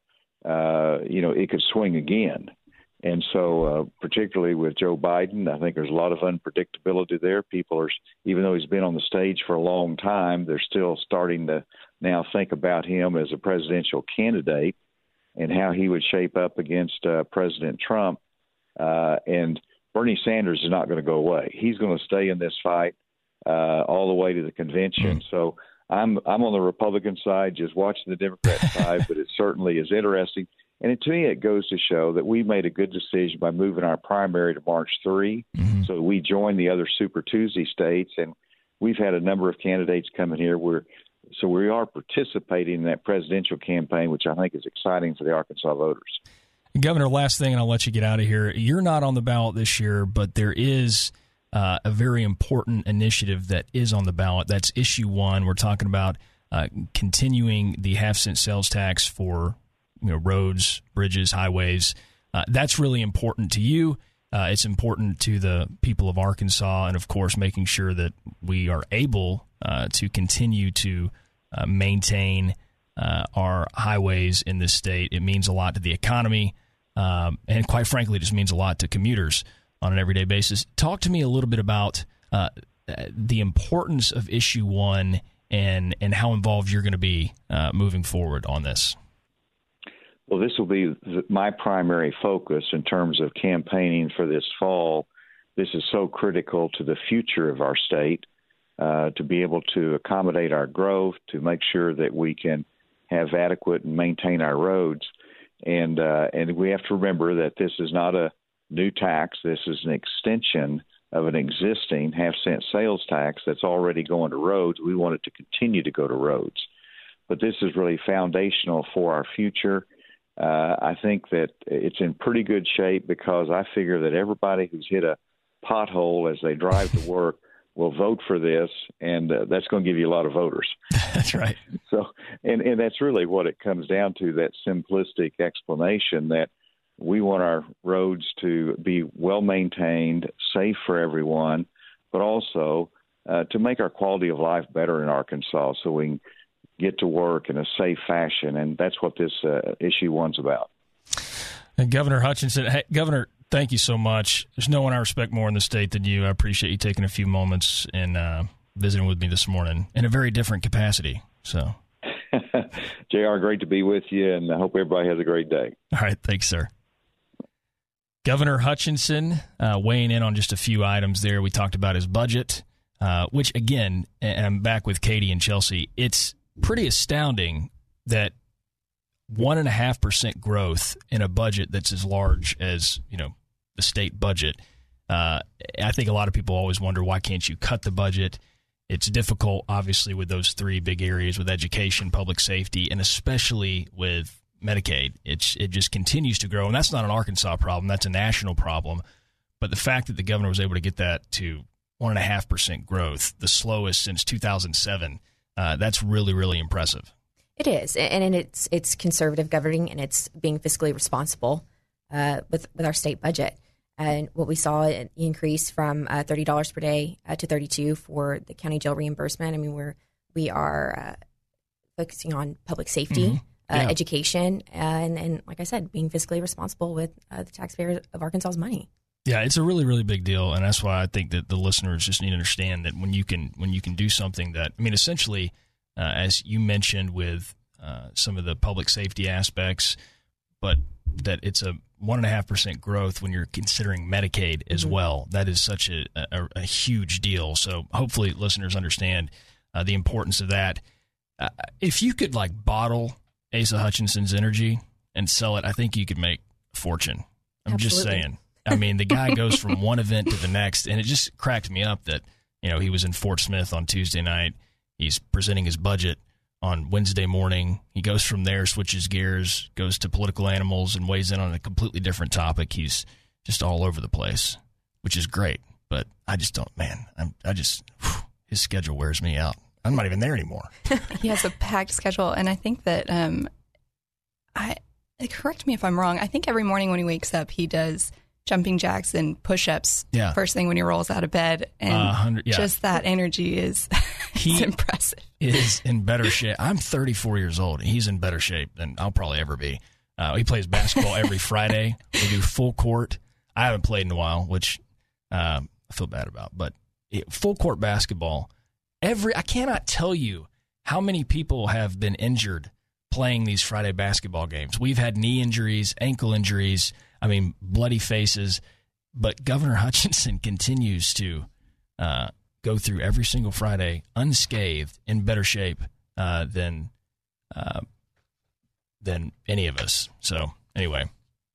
you 1.11 1.23
know 1.23 1.33
it 1.33 1.51
could 1.51 1.63
swing 1.73 1.97
again. 1.97 2.51
And 3.05 3.25
so, 3.33 3.65
uh, 3.65 3.85
particularly 4.01 4.57
with 4.57 4.77
Joe 4.77 4.97
Biden, 4.97 5.49
I 5.49 5.59
think 5.61 5.77
there's 5.77 5.89
a 5.89 5.93
lot 5.93 6.11
of 6.11 6.19
unpredictability 6.19 7.21
there. 7.21 7.43
People 7.45 7.79
are, 7.79 7.91
even 8.25 8.43
though 8.43 8.55
he's 8.55 8.67
been 8.67 8.83
on 8.83 8.95
the 8.95 9.01
stage 9.01 9.45
for 9.47 9.55
a 9.55 9.61
long 9.61 9.97
time, 9.97 10.45
they're 10.45 10.59
still 10.59 10.97
starting 10.97 11.47
to 11.47 11.65
now 12.01 12.25
think 12.33 12.51
about 12.51 12.85
him 12.85 13.17
as 13.17 13.29
a 13.33 13.39
presidential 13.39 14.05
candidate 14.17 14.75
and 15.37 15.53
how 15.53 15.71
he 15.71 15.89
would 15.89 16.03
shape 16.11 16.37
up 16.37 16.59
against 16.59 17.07
uh, 17.07 17.23
President 17.25 17.79
Trump. 17.79 18.19
Uh, 18.79 19.17
and 19.27 19.61
Bernie 19.95 20.21
Sanders 20.25 20.61
is 20.65 20.71
not 20.71 20.89
going 20.89 20.99
to 20.99 21.03
go 21.03 21.15
away. 21.15 21.53
He's 21.57 21.79
going 21.79 21.97
to 21.97 22.05
stay 22.05 22.29
in 22.29 22.39
this 22.39 22.55
fight 22.63 22.95
uh, 23.47 23.83
all 23.83 24.09
the 24.09 24.15
way 24.15 24.33
to 24.33 24.43
the 24.43 24.53
convention. 24.53 25.21
Mm. 25.21 25.23
So 25.31 25.57
I'm 25.91 26.19
I'm 26.27 26.43
on 26.43 26.53
the 26.53 26.61
Republican 26.61 27.17
side, 27.25 27.55
just 27.57 27.75
watching 27.75 28.05
the 28.09 28.17
Democrat 28.17 28.61
side, 28.73 29.07
but 29.09 29.17
it 29.17 29.29
certainly 29.37 29.79
is 29.79 29.91
interesting. 29.91 30.47
And 30.81 30.93
it, 30.93 31.03
to 31.03 31.11
me, 31.11 31.25
it 31.25 31.41
goes 31.41 31.69
to 31.69 31.79
show 31.79 32.13
that 32.13 32.27
we 32.27 32.43
made 32.43 32.65
a 32.65 32.71
good 32.71 32.93
decision 32.93 33.39
by 33.41 33.51
moving 33.51 33.85
our 33.85 33.97
primary 33.97 34.55
to 34.55 34.63
March 34.65 34.91
3. 35.03 35.45
Mm-hmm. 35.57 35.83
So 35.85 36.01
we 36.01 36.21
joined 36.21 36.59
the 36.59 36.69
other 36.69 36.87
Super 36.99 37.23
Tuesday 37.23 37.65
states, 37.65 38.13
and 38.17 38.33
we've 38.79 38.97
had 38.97 39.15
a 39.15 39.21
number 39.21 39.49
of 39.49 39.57
candidates 39.59 40.09
coming 40.17 40.39
here. 40.39 40.57
We're 40.57 40.83
so 41.41 41.49
we 41.49 41.69
are 41.69 41.85
participating 41.85 42.75
in 42.77 42.83
that 42.85 43.05
presidential 43.05 43.59
campaign, 43.59 44.11
which 44.11 44.25
I 44.27 44.35
think 44.35 44.55
is 44.55 44.65
exciting 44.65 45.15
for 45.15 45.25
the 45.25 45.33
Arkansas 45.33 45.75
voters. 45.75 46.21
Governor, 46.81 47.09
last 47.09 47.39
thing, 47.39 47.53
and 47.53 47.61
I'll 47.61 47.69
let 47.69 47.87
you 47.87 47.93
get 47.93 48.03
out 48.03 48.21
of 48.21 48.27
here. 48.27 48.51
You're 48.51 48.81
not 48.81 49.03
on 49.03 49.15
the 49.15 49.21
ballot 49.23 49.55
this 49.55 49.81
year, 49.81 50.07
but 50.07 50.35
there 50.35 50.53
is 50.53 51.13
uh, 51.53 51.79
a 51.85 51.91
very 51.91 52.23
important 52.23 52.87
initiative 52.87 53.49
that 53.49 53.67
is 53.73 53.93
on 53.93 54.05
the 54.05 54.13
ballot. 54.13 54.49
That's 54.49 54.71
issue 54.75 55.09
one. 55.09 55.45
We're 55.45 55.55
talking 55.55 55.87
about 55.87 56.17
uh, 56.53 56.69
continuing 56.95 57.77
the 57.79 57.95
half 57.95 58.17
cent 58.17 58.39
sales 58.39 58.69
tax 58.69 59.07
for 59.07 59.57
you 60.03 60.11
know 60.11 60.17
roads, 60.17 60.83
bridges, 60.95 61.33
highways. 61.33 61.95
Uh, 62.35 62.45
that's 62.49 62.79
really 62.79 63.03
important 63.03 63.53
to 63.53 63.61
you. 63.61 63.99
Uh, 64.33 64.49
it's 64.51 64.65
important 64.65 65.21
to 65.21 65.39
the 65.39 65.67
people 65.81 66.09
of 66.09 66.19
Arkansas, 66.19 66.87
and 66.87 66.97
of 66.97 67.09
course, 67.09 67.37
making 67.37 67.65
sure 67.65 67.95
that 67.95 68.13
we 68.43 68.69
are 68.69 68.83
able 68.93 69.47
uh, 69.63 69.89
to 69.93 70.09
continue 70.09 70.71
to 70.71 71.11
uh, 71.57 71.65
maintain 71.67 72.55
uh, 72.97 73.25
our 73.35 73.67
highways 73.73 74.43
in 74.43 74.59
this 74.59 74.75
state. 74.75 75.09
It 75.13 75.21
means 75.21 75.49
a 75.49 75.53
lot 75.53 75.75
to 75.75 75.81
the 75.81 75.93
economy, 75.93 76.55
um, 76.95 77.39
and 77.49 77.67
quite 77.67 77.87
frankly, 77.87 78.17
it 78.17 78.21
just 78.21 78.35
means 78.35 78.51
a 78.51 78.57
lot 78.57 78.79
to 78.81 78.89
commuters 78.89 79.45
on 79.81 79.93
an 79.93 79.99
everyday 79.99 80.25
basis. 80.25 80.67
Talk 80.77 81.01
to 81.01 81.11
me 81.11 81.23
a 81.23 81.29
little 81.29 81.49
bit 81.49 81.61
about 81.61 82.05
uh, 82.31 82.51
the 83.11 83.41
importance 83.41 84.11
of 84.11 84.29
issue 84.29 84.67
one 84.67 85.23
and 85.51 85.97
and 86.03 86.13
how 86.13 86.35
involved 86.35 86.71
you're 86.71 86.83
going 86.83 86.93
to 86.93 86.99
be 86.99 87.33
moving 87.73 88.03
forward 88.03 88.45
on 88.45 88.63
this. 88.63 88.95
Well, 90.39 90.49
this 90.49 90.57
will 90.57 90.67
be 90.67 90.95
my 91.29 91.51
primary 91.51 92.15
focus 92.23 92.63
in 92.73 92.85
terms 92.85 93.21
of 93.21 93.35
campaigning 93.35 94.09
for 94.15 94.25
this 94.25 94.45
fall. 94.57 95.09
This 95.57 95.67
is 95.75 95.83
so 95.91 96.07
critical 96.07 96.69
to 96.75 96.85
the 96.85 96.95
future 97.09 97.51
of 97.51 97.61
our 97.61 97.75
state 97.75 98.25
uh, 98.79 99.11
to 99.17 99.25
be 99.25 99.43
able 99.43 99.63
to 99.75 99.97
accommodate 99.97 100.53
our 100.53 100.69
growth, 100.69 101.17
to 101.31 101.41
make 101.41 101.59
sure 101.73 101.93
that 101.93 102.15
we 102.15 102.37
can 102.37 102.65
have 103.09 103.35
adequate 103.35 103.83
and 103.83 103.97
maintain 103.97 104.41
our 104.41 104.57
roads. 104.57 105.05
And 105.67 105.99
uh, 105.99 106.29
and 106.33 106.55
we 106.55 106.71
have 106.71 106.85
to 106.85 106.95
remember 106.95 107.35
that 107.43 107.55
this 107.59 107.73
is 107.81 107.93
not 107.93 108.15
a 108.15 108.31
new 108.71 108.93
tax. 108.93 109.39
This 109.43 109.59
is 109.67 109.81
an 109.85 109.91
extension 109.91 110.85
of 111.11 111.27
an 111.27 111.35
existing 111.35 112.13
half 112.13 112.35
cent 112.45 112.65
sales 112.71 113.05
tax 113.09 113.43
that's 113.45 113.65
already 113.65 114.05
going 114.05 114.31
to 114.31 114.37
roads. 114.37 114.79
We 114.81 114.95
want 114.95 115.17
it 115.17 115.25
to 115.25 115.33
continue 115.33 115.83
to 115.83 115.91
go 115.91 116.07
to 116.07 116.15
roads. 116.15 116.65
But 117.29 117.41
this 117.41 117.57
is 117.61 117.75
really 117.75 117.99
foundational 118.07 118.87
for 118.95 119.15
our 119.15 119.25
future 119.35 119.85
uh, 120.41 120.77
I 120.81 120.97
think 121.03 121.31
that 121.31 121.51
it's 121.67 122.01
in 122.01 122.15
pretty 122.15 122.43
good 122.43 122.67
shape 122.77 123.07
because 123.07 123.51
I 123.51 123.65
figure 123.75 124.01
that 124.03 124.15
everybody 124.17 124.69
who's 124.71 124.87
hit 124.89 125.05
a 125.05 125.17
pothole 125.65 126.31
as 126.33 126.39
they 126.43 126.55
drive 126.55 126.93
to 126.93 127.11
work 127.11 127.37
will 127.75 127.93
vote 127.93 128.21
for 128.27 128.39
this, 128.39 128.71
and 129.01 129.31
uh, 129.31 129.45
that's 129.49 129.67
going 129.69 129.85
to 129.85 129.89
give 129.89 129.97
you 129.97 130.09
a 130.09 130.15
lot 130.15 130.27
of 130.27 130.33
voters. 130.33 130.69
that's 131.15 131.35
right. 131.35 131.57
So, 131.91 132.07
and 132.45 132.61
and 132.61 132.79
that's 132.79 133.01
really 133.01 133.27
what 133.27 133.47
it 133.47 133.59
comes 133.59 133.87
down 133.87 134.15
to 134.19 134.33
that 134.35 134.51
simplistic 134.67 135.33
explanation 135.41 136.29
that 136.29 136.51
we 136.99 137.21
want 137.21 137.43
our 137.43 137.65
roads 137.85 138.25
to 138.41 138.77
be 138.83 139.05
well 139.15 139.41
maintained, 139.41 140.31
safe 140.55 140.77
for 140.87 140.99
everyone, 140.99 141.67
but 142.13 142.21
also 142.21 142.91
uh, 143.29 143.45
to 143.45 143.59
make 143.59 143.79
our 143.81 143.91
quality 143.91 144.29
of 144.29 144.39
life 144.39 144.65
better 144.73 145.03
in 145.03 145.09
Arkansas, 145.09 145.75
so 145.83 145.93
we 145.93 146.07
can 146.07 146.21
get 146.79 146.99
to 146.99 147.07
work 147.07 147.51
in 147.51 147.59
a 147.59 147.65
safe 147.79 147.99
fashion, 148.07 148.57
and 148.57 148.77
that's 148.79 149.01
what 149.03 149.15
this 149.17 149.33
uh, 149.45 149.75
issue 149.81 150.13
one's 150.13 150.39
about. 150.39 150.71
And 151.77 151.91
Governor 151.91 152.21
Hutchinson, 152.21 152.67
hey, 152.67 152.83
Governor, 152.93 153.29
thank 153.51 153.73
you 153.73 153.79
so 153.79 153.97
much. 153.97 154.47
There's 154.57 154.69
no 154.69 154.83
one 154.83 154.93
I 154.93 154.97
respect 154.97 155.33
more 155.33 155.49
in 155.49 155.55
the 155.55 155.61
state 155.61 155.93
than 155.93 156.05
you. 156.05 156.25
I 156.25 156.29
appreciate 156.29 156.71
you 156.71 156.77
taking 156.77 157.05
a 157.05 157.09
few 157.09 157.27
moments 157.27 157.87
and 157.95 158.17
uh, 158.17 158.45
visiting 158.77 159.07
with 159.07 159.21
me 159.21 159.29
this 159.29 159.47
morning 159.47 159.89
in 159.95 160.05
a 160.05 160.09
very 160.09 160.31
different 160.31 160.63
capacity. 160.63 161.23
So, 161.43 161.75
Jr., 163.11 163.37
great 163.41 163.61
to 163.61 163.67
be 163.67 163.83
with 163.83 164.05
you, 164.11 164.33
and 164.33 164.53
I 164.53 164.57
hope 164.57 164.73
everybody 164.75 165.09
has 165.09 165.19
a 165.19 165.25
great 165.25 165.49
day. 165.49 165.75
All 165.93 166.01
right, 166.01 166.19
thanks, 166.23 166.49
sir. 166.49 166.69
Governor 168.25 168.59
Hutchinson 168.59 169.37
uh, 169.59 169.81
weighing 169.83 170.11
in 170.11 170.23
on 170.23 170.35
just 170.35 170.53
a 170.53 170.57
few 170.57 170.85
items 170.85 171.23
there. 171.23 171.41
We 171.41 171.51
talked 171.51 171.75
about 171.75 171.95
his 171.95 172.07
budget, 172.07 172.63
uh, 173.01 173.27
which 173.31 173.53
again, 173.55 174.07
and 174.21 174.45
I'm 174.45 174.61
back 174.61 174.87
with 174.87 175.01
Katie 175.01 175.33
and 175.33 175.41
Chelsea. 175.41 175.89
It's 175.97 176.35
pretty 176.63 176.87
astounding 176.87 177.71
that 178.07 178.33
one 179.29 179.59
and 179.59 179.69
a 179.69 179.73
half 179.73 180.01
percent 180.01 180.41
growth 180.41 180.97
in 181.11 181.23
a 181.23 181.29
budget 181.29 181.71
that's 181.71 181.93
as 181.93 182.05
large 182.05 182.57
as 182.61 183.01
you 183.11 183.17
know 183.17 183.35
the 183.77 183.83
state 183.83 184.19
budget. 184.19 184.57
Uh, 185.09 185.41
I 185.83 185.93
think 185.93 186.09
a 186.09 186.13
lot 186.13 186.29
of 186.29 186.35
people 186.35 186.55
always 186.55 186.81
wonder 186.81 187.03
why 187.03 187.21
can't 187.21 187.47
you 187.49 187.57
cut 187.57 187.83
the 187.83 187.91
budget? 187.91 188.39
It's 188.89 189.07
difficult, 189.07 189.65
obviously, 189.69 190.15
with 190.15 190.29
those 190.29 190.55
three 190.55 190.81
big 190.81 191.03
areas 191.03 191.39
with 191.39 191.51
education, 191.51 192.11
public 192.11 192.41
safety, 192.41 192.91
and 192.91 193.01
especially 193.01 193.87
with 193.95 194.43
Medicaid. 194.65 195.15
It's 195.25 195.57
it 195.61 195.69
just 195.71 195.93
continues 195.93 196.39
to 196.41 196.49
grow, 196.49 196.67
and 196.67 196.75
that's 196.75 196.93
not 196.93 197.05
an 197.05 197.11
Arkansas 197.11 197.57
problem; 197.57 197.87
that's 197.87 198.07
a 198.07 198.11
national 198.11 198.55
problem. 198.55 199.03
But 199.61 199.71
the 199.71 199.77
fact 199.77 200.07
that 200.07 200.17
the 200.17 200.23
governor 200.23 200.49
was 200.49 200.61
able 200.61 200.75
to 200.75 200.81
get 200.81 200.97
that 200.97 201.31
to 201.33 201.63
one 201.99 202.13
and 202.13 202.19
a 202.19 202.23
half 202.23 202.49
percent 202.49 202.87
growth, 202.87 203.35
the 203.39 203.49
slowest 203.49 204.03
since 204.03 204.25
2007 204.25 205.21
uh, 205.59 205.75
that's 205.77 206.05
really, 206.05 206.33
really 206.33 206.61
impressive. 206.61 207.13
It 207.57 207.67
is, 207.67 207.97
and 207.97 208.37
it's 208.37 208.69
it's 208.71 208.95
conservative 208.95 209.51
governing, 209.51 209.91
and 209.91 210.01
it's 210.01 210.29
being 210.29 210.61
fiscally 210.61 210.95
responsible 210.95 211.67
uh, 212.13 212.43
with 212.49 212.69
with 212.77 212.87
our 212.87 212.93
state 212.93 213.21
budget. 213.21 213.59
And 213.99 214.29
what 214.35 214.47
we 214.47 214.55
saw 214.55 214.83
an 214.83 215.11
increase 215.17 215.69
from 215.69 216.07
uh, 216.09 216.23
thirty 216.23 216.45
dollars 216.45 216.71
per 216.71 216.81
day 216.81 217.19
uh, 217.29 217.35
to 217.35 217.49
thirty 217.49 217.67
two 217.67 217.97
for 217.97 218.39
the 218.47 218.55
county 218.55 218.79
jail 218.79 218.95
reimbursement. 218.95 219.55
I 219.55 219.59
mean, 219.59 219.75
we're 219.75 219.97
we 220.37 220.49
are 220.49 220.97
uh, 220.97 221.25
focusing 221.97 222.33
on 222.33 222.57
public 222.65 222.89
safety, 222.89 223.27
mm-hmm. 223.27 223.37
Uh, 223.69 223.83
yeah. 223.83 223.89
education, 223.89 224.63
and 224.73 225.19
and 225.19 225.43
like 225.49 225.59
I 225.59 225.65
said, 225.65 225.91
being 225.91 226.09
fiscally 226.09 226.41
responsible 226.41 226.95
with 226.95 227.11
the 227.31 227.45
taxpayers 227.47 228.07
of 228.15 228.23
Arkansas's 228.23 228.57
money. 228.57 228.89
Yeah, 229.29 229.43
it's 229.43 229.59
a 229.59 229.63
really 229.63 229.85
really 229.85 230.05
big 230.05 230.25
deal, 230.25 230.55
and 230.55 230.65
that's 230.65 230.83
why 230.83 231.03
I 231.03 231.07
think 231.07 231.33
that 231.33 231.51
the 231.51 231.57
listeners 231.57 232.07
just 232.07 232.23
need 232.23 232.31
to 232.31 232.35
understand 232.35 232.87
that 232.87 232.95
when 232.95 233.13
you 233.13 233.25
can 233.25 233.53
when 233.59 233.75
you 233.75 233.83
can 233.83 233.95
do 233.95 234.09
something 234.09 234.53
that 234.53 234.73
I 234.79 234.83
mean, 234.83 234.95
essentially, 234.95 235.53
uh, 235.99 236.13
as 236.15 236.43
you 236.47 236.59
mentioned 236.59 237.11
with 237.11 237.55
uh, 237.83 238.09
some 238.15 238.39
of 238.39 238.47
the 238.47 238.57
public 238.57 238.89
safety 238.89 239.29
aspects, 239.29 239.99
but 240.63 240.79
that 241.25 241.41
it's 241.43 241.61
a 241.61 241.75
one 241.99 242.19
and 242.19 242.25
a 242.25 242.31
half 242.31 242.47
percent 242.47 242.81
growth 242.81 243.21
when 243.21 243.31
you're 243.31 243.49
considering 243.53 244.11
Medicaid 244.11 244.63
as 244.71 244.85
mm-hmm. 244.85 244.95
well. 244.95 245.29
That 245.31 245.47
is 245.47 245.63
such 245.63 245.91
a, 245.91 246.07
a, 246.17 246.49
a, 246.57 246.63
huge 246.63 247.21
deal. 247.21 247.55
So 247.55 247.85
hopefully, 247.93 248.31
listeners 248.31 248.75
understand 248.75 249.31
uh, 249.75 249.83
the 249.83 249.93
importance 249.93 250.41
of 250.41 250.49
that. 250.49 250.81
Uh, 251.39 251.51
if 251.83 252.01
you 252.01 252.15
could 252.15 252.35
like 252.35 252.65
bottle 252.65 253.15
Asa 253.55 253.79
Hutchinson's 253.79 254.33
energy 254.33 254.81
and 255.15 255.29
sell 255.29 255.59
it, 255.59 255.67
I 255.67 255.73
think 255.73 255.99
you 255.99 256.07
could 256.07 256.17
make 256.17 256.41
a 256.75 256.81
fortune. 256.81 257.25
I'm 257.67 257.75
Absolutely. 257.75 257.89
just 257.91 258.03
saying. 258.03 258.39
I 258.69 258.77
mean, 258.77 258.97
the 258.97 259.05
guy 259.05 259.35
goes 259.35 259.59
from 259.59 259.81
one 259.81 259.99
event 259.99 260.31
to 260.31 260.37
the 260.37 260.49
next, 260.49 260.87
and 260.87 261.01
it 261.01 261.05
just 261.05 261.37
cracked 261.37 261.71
me 261.71 261.83
up 261.83 262.05
that 262.05 262.23
you 262.63 262.71
know 262.71 262.79
he 262.79 262.91
was 262.91 263.05
in 263.05 263.13
Fort 263.13 263.41
Smith 263.41 263.73
on 263.73 263.87
Tuesday 263.87 264.23
night. 264.23 264.55
He's 264.99 265.19
presenting 265.19 265.65
his 265.65 265.77
budget 265.77 266.19
on 266.61 266.91
Wednesday 266.91 267.27
morning. 267.27 267.81
He 267.95 268.03
goes 268.03 268.25
from 268.25 268.45
there, 268.45 268.67
switches 268.67 269.09
gears, 269.09 269.71
goes 269.75 269.99
to 270.01 270.09
political 270.09 270.49
animals, 270.49 270.97
and 270.97 271.09
weighs 271.09 271.31
in 271.31 271.41
on 271.41 271.55
a 271.55 271.59
completely 271.59 272.01
different 272.01 272.33
topic. 272.33 272.73
He's 272.73 273.07
just 273.45 273.63
all 273.63 273.85
over 273.85 274.01
the 274.01 274.09
place, 274.09 274.57
which 275.03 275.17
is 275.17 275.27
great. 275.27 275.61
But 275.89 276.07
I 276.27 276.37
just 276.37 276.55
don't, 276.55 276.77
man. 276.77 277.07
I'm, 277.17 277.35
I 277.45 277.53
just 277.53 277.83
whew, 278.03 278.23
his 278.47 278.61
schedule 278.61 278.97
wears 278.97 279.23
me 279.23 279.37
out. 279.37 279.57
I'm 279.85 279.97
not 279.97 280.07
even 280.07 280.19
there 280.19 280.35
anymore. 280.35 280.69
he 281.21 281.29
has 281.29 281.45
a 281.45 281.51
packed 281.51 281.93
schedule, 281.93 282.31
and 282.31 282.49
I 282.49 282.55
think 282.55 282.85
that 282.85 283.09
um, 283.09 283.49
I 284.55 284.77
correct 285.27 285.67
me 285.67 285.75
if 285.75 285.83
I'm 285.83 285.99
wrong. 285.99 286.19
I 286.19 286.27
think 286.27 286.47
every 286.47 286.63
morning 286.63 286.91
when 286.91 286.99
he 286.99 287.05
wakes 287.05 287.35
up, 287.35 287.51
he 287.51 287.67
does 287.67 288.13
jumping 288.49 288.79
jacks 288.79 289.15
and 289.15 289.41
push-ups 289.43 290.07
Yeah. 290.13 290.33
first 290.33 290.55
thing 290.55 290.67
when 290.67 290.77
he 290.77 290.83
rolls 290.83 291.11
out 291.11 291.23
of 291.23 291.31
bed, 291.31 291.71
and 291.79 292.39
Uh, 292.39 292.43
yeah. 292.45 292.57
just 292.57 292.83
that 292.83 293.03
energy 293.05 293.59
is 293.59 293.89
He- 294.35 294.63
impressive. 294.63 295.19
is 295.41 295.81
in 295.85 296.03
better 296.03 296.29
shape. 296.31 296.57
I'm 296.59 296.77
34 296.79 297.39
years 297.39 297.61
old, 297.61 297.81
and 297.81 297.89
he's 297.89 298.09
in 298.09 298.19
better 298.19 298.41
shape 298.41 298.71
than 298.77 298.97
I'll 298.99 299.11
probably 299.13 299.39
ever 299.39 299.57
be. 299.57 299.81
Uh, 300.17 300.35
he 300.37 300.43
plays 300.43 300.67
basketball 300.67 301.15
every 301.15 301.39
Friday. 301.39 301.97
We 302.15 302.29
do 302.29 302.41
full 302.41 302.73
court. 302.73 303.19
I 303.55 303.67
haven't 303.67 303.83
played 303.83 304.07
in 304.07 304.11
a 304.13 304.17
while, 304.17 304.43
which 304.47 304.81
um, 305.31 305.69
I 305.91 305.95
feel 305.95 306.07
bad 306.09 306.27
about. 306.27 306.51
But 306.57 306.73
it, 307.11 307.33
full 307.33 307.55
court 307.55 307.79
basketball, 307.79 308.51
every 309.03 309.37
I 309.37 309.43
cannot 309.43 309.87
tell 309.87 310.15
you 310.15 310.49
how 310.87 311.01
many 311.01 311.23
people 311.23 311.69
have 311.69 312.01
been 312.01 312.15
injured 312.17 312.71
playing 313.11 313.45
these 313.45 313.63
Friday 313.63 313.93
basketball 313.93 314.47
games. 314.47 314.79
We've 314.81 314.99
had 314.99 315.17
knee 315.17 315.41
injuries, 315.41 315.95
ankle 316.01 316.33
injuries. 316.35 316.93
I 317.21 317.27
mean, 317.27 317.55
bloody 317.61 317.99
faces. 317.99 318.61
But 319.15 319.45
Governor 319.45 319.75
Hutchinson 319.77 320.39
continues 320.39 321.13
to 321.15 321.47
uh, 321.99 322.29
go 322.63 322.79
through 322.79 323.01
every 323.01 323.25
single 323.25 323.53
Friday 323.53 324.03
unscathed, 324.15 324.99
in 325.07 325.23
better 325.23 325.45
shape 325.45 325.83
uh, 326.17 326.45
than 326.45 326.91
uh, 327.55 327.81
than 329.01 329.33
any 329.47 329.67
of 329.67 329.79
us. 329.79 330.09
So 330.21 330.53
anyway, 330.75 331.11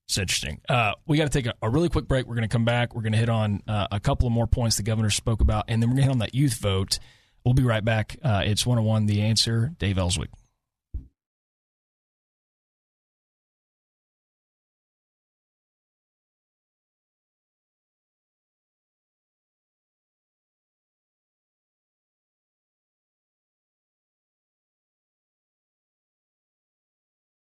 it's 0.07 0.17
interesting. 0.17 0.61
Uh, 0.67 0.93
we 1.05 1.17
got 1.17 1.25
to 1.25 1.29
take 1.29 1.45
a, 1.45 1.53
a 1.61 1.69
really 1.69 1.89
quick 1.89 2.07
break. 2.07 2.25
We're 2.25 2.35
going 2.35 2.47
to 2.47 2.53
come 2.53 2.65
back. 2.65 2.95
We're 2.95 3.01
going 3.01 3.13
to 3.13 3.19
hit 3.19 3.29
on 3.29 3.61
uh, 3.67 3.87
a 3.91 3.99
couple 3.99 4.27
of 4.27 4.33
more 4.33 4.47
points 4.47 4.77
the 4.77 4.83
governor 4.83 5.09
spoke 5.09 5.41
about, 5.41 5.65
and 5.67 5.81
then 5.81 5.89
we're 5.89 5.95
going 5.95 6.03
to 6.03 6.09
hit 6.09 6.11
on 6.11 6.19
that 6.19 6.35
youth 6.35 6.59
vote. 6.59 6.99
We'll 7.45 7.53
be 7.53 7.63
right 7.63 7.83
back. 7.83 8.15
Uh, 8.23 8.43
it's 8.45 8.65
101 8.65 9.05
The 9.05 9.21
Answer. 9.21 9.73
Dave 9.77 9.97
Elswick. 9.97 10.29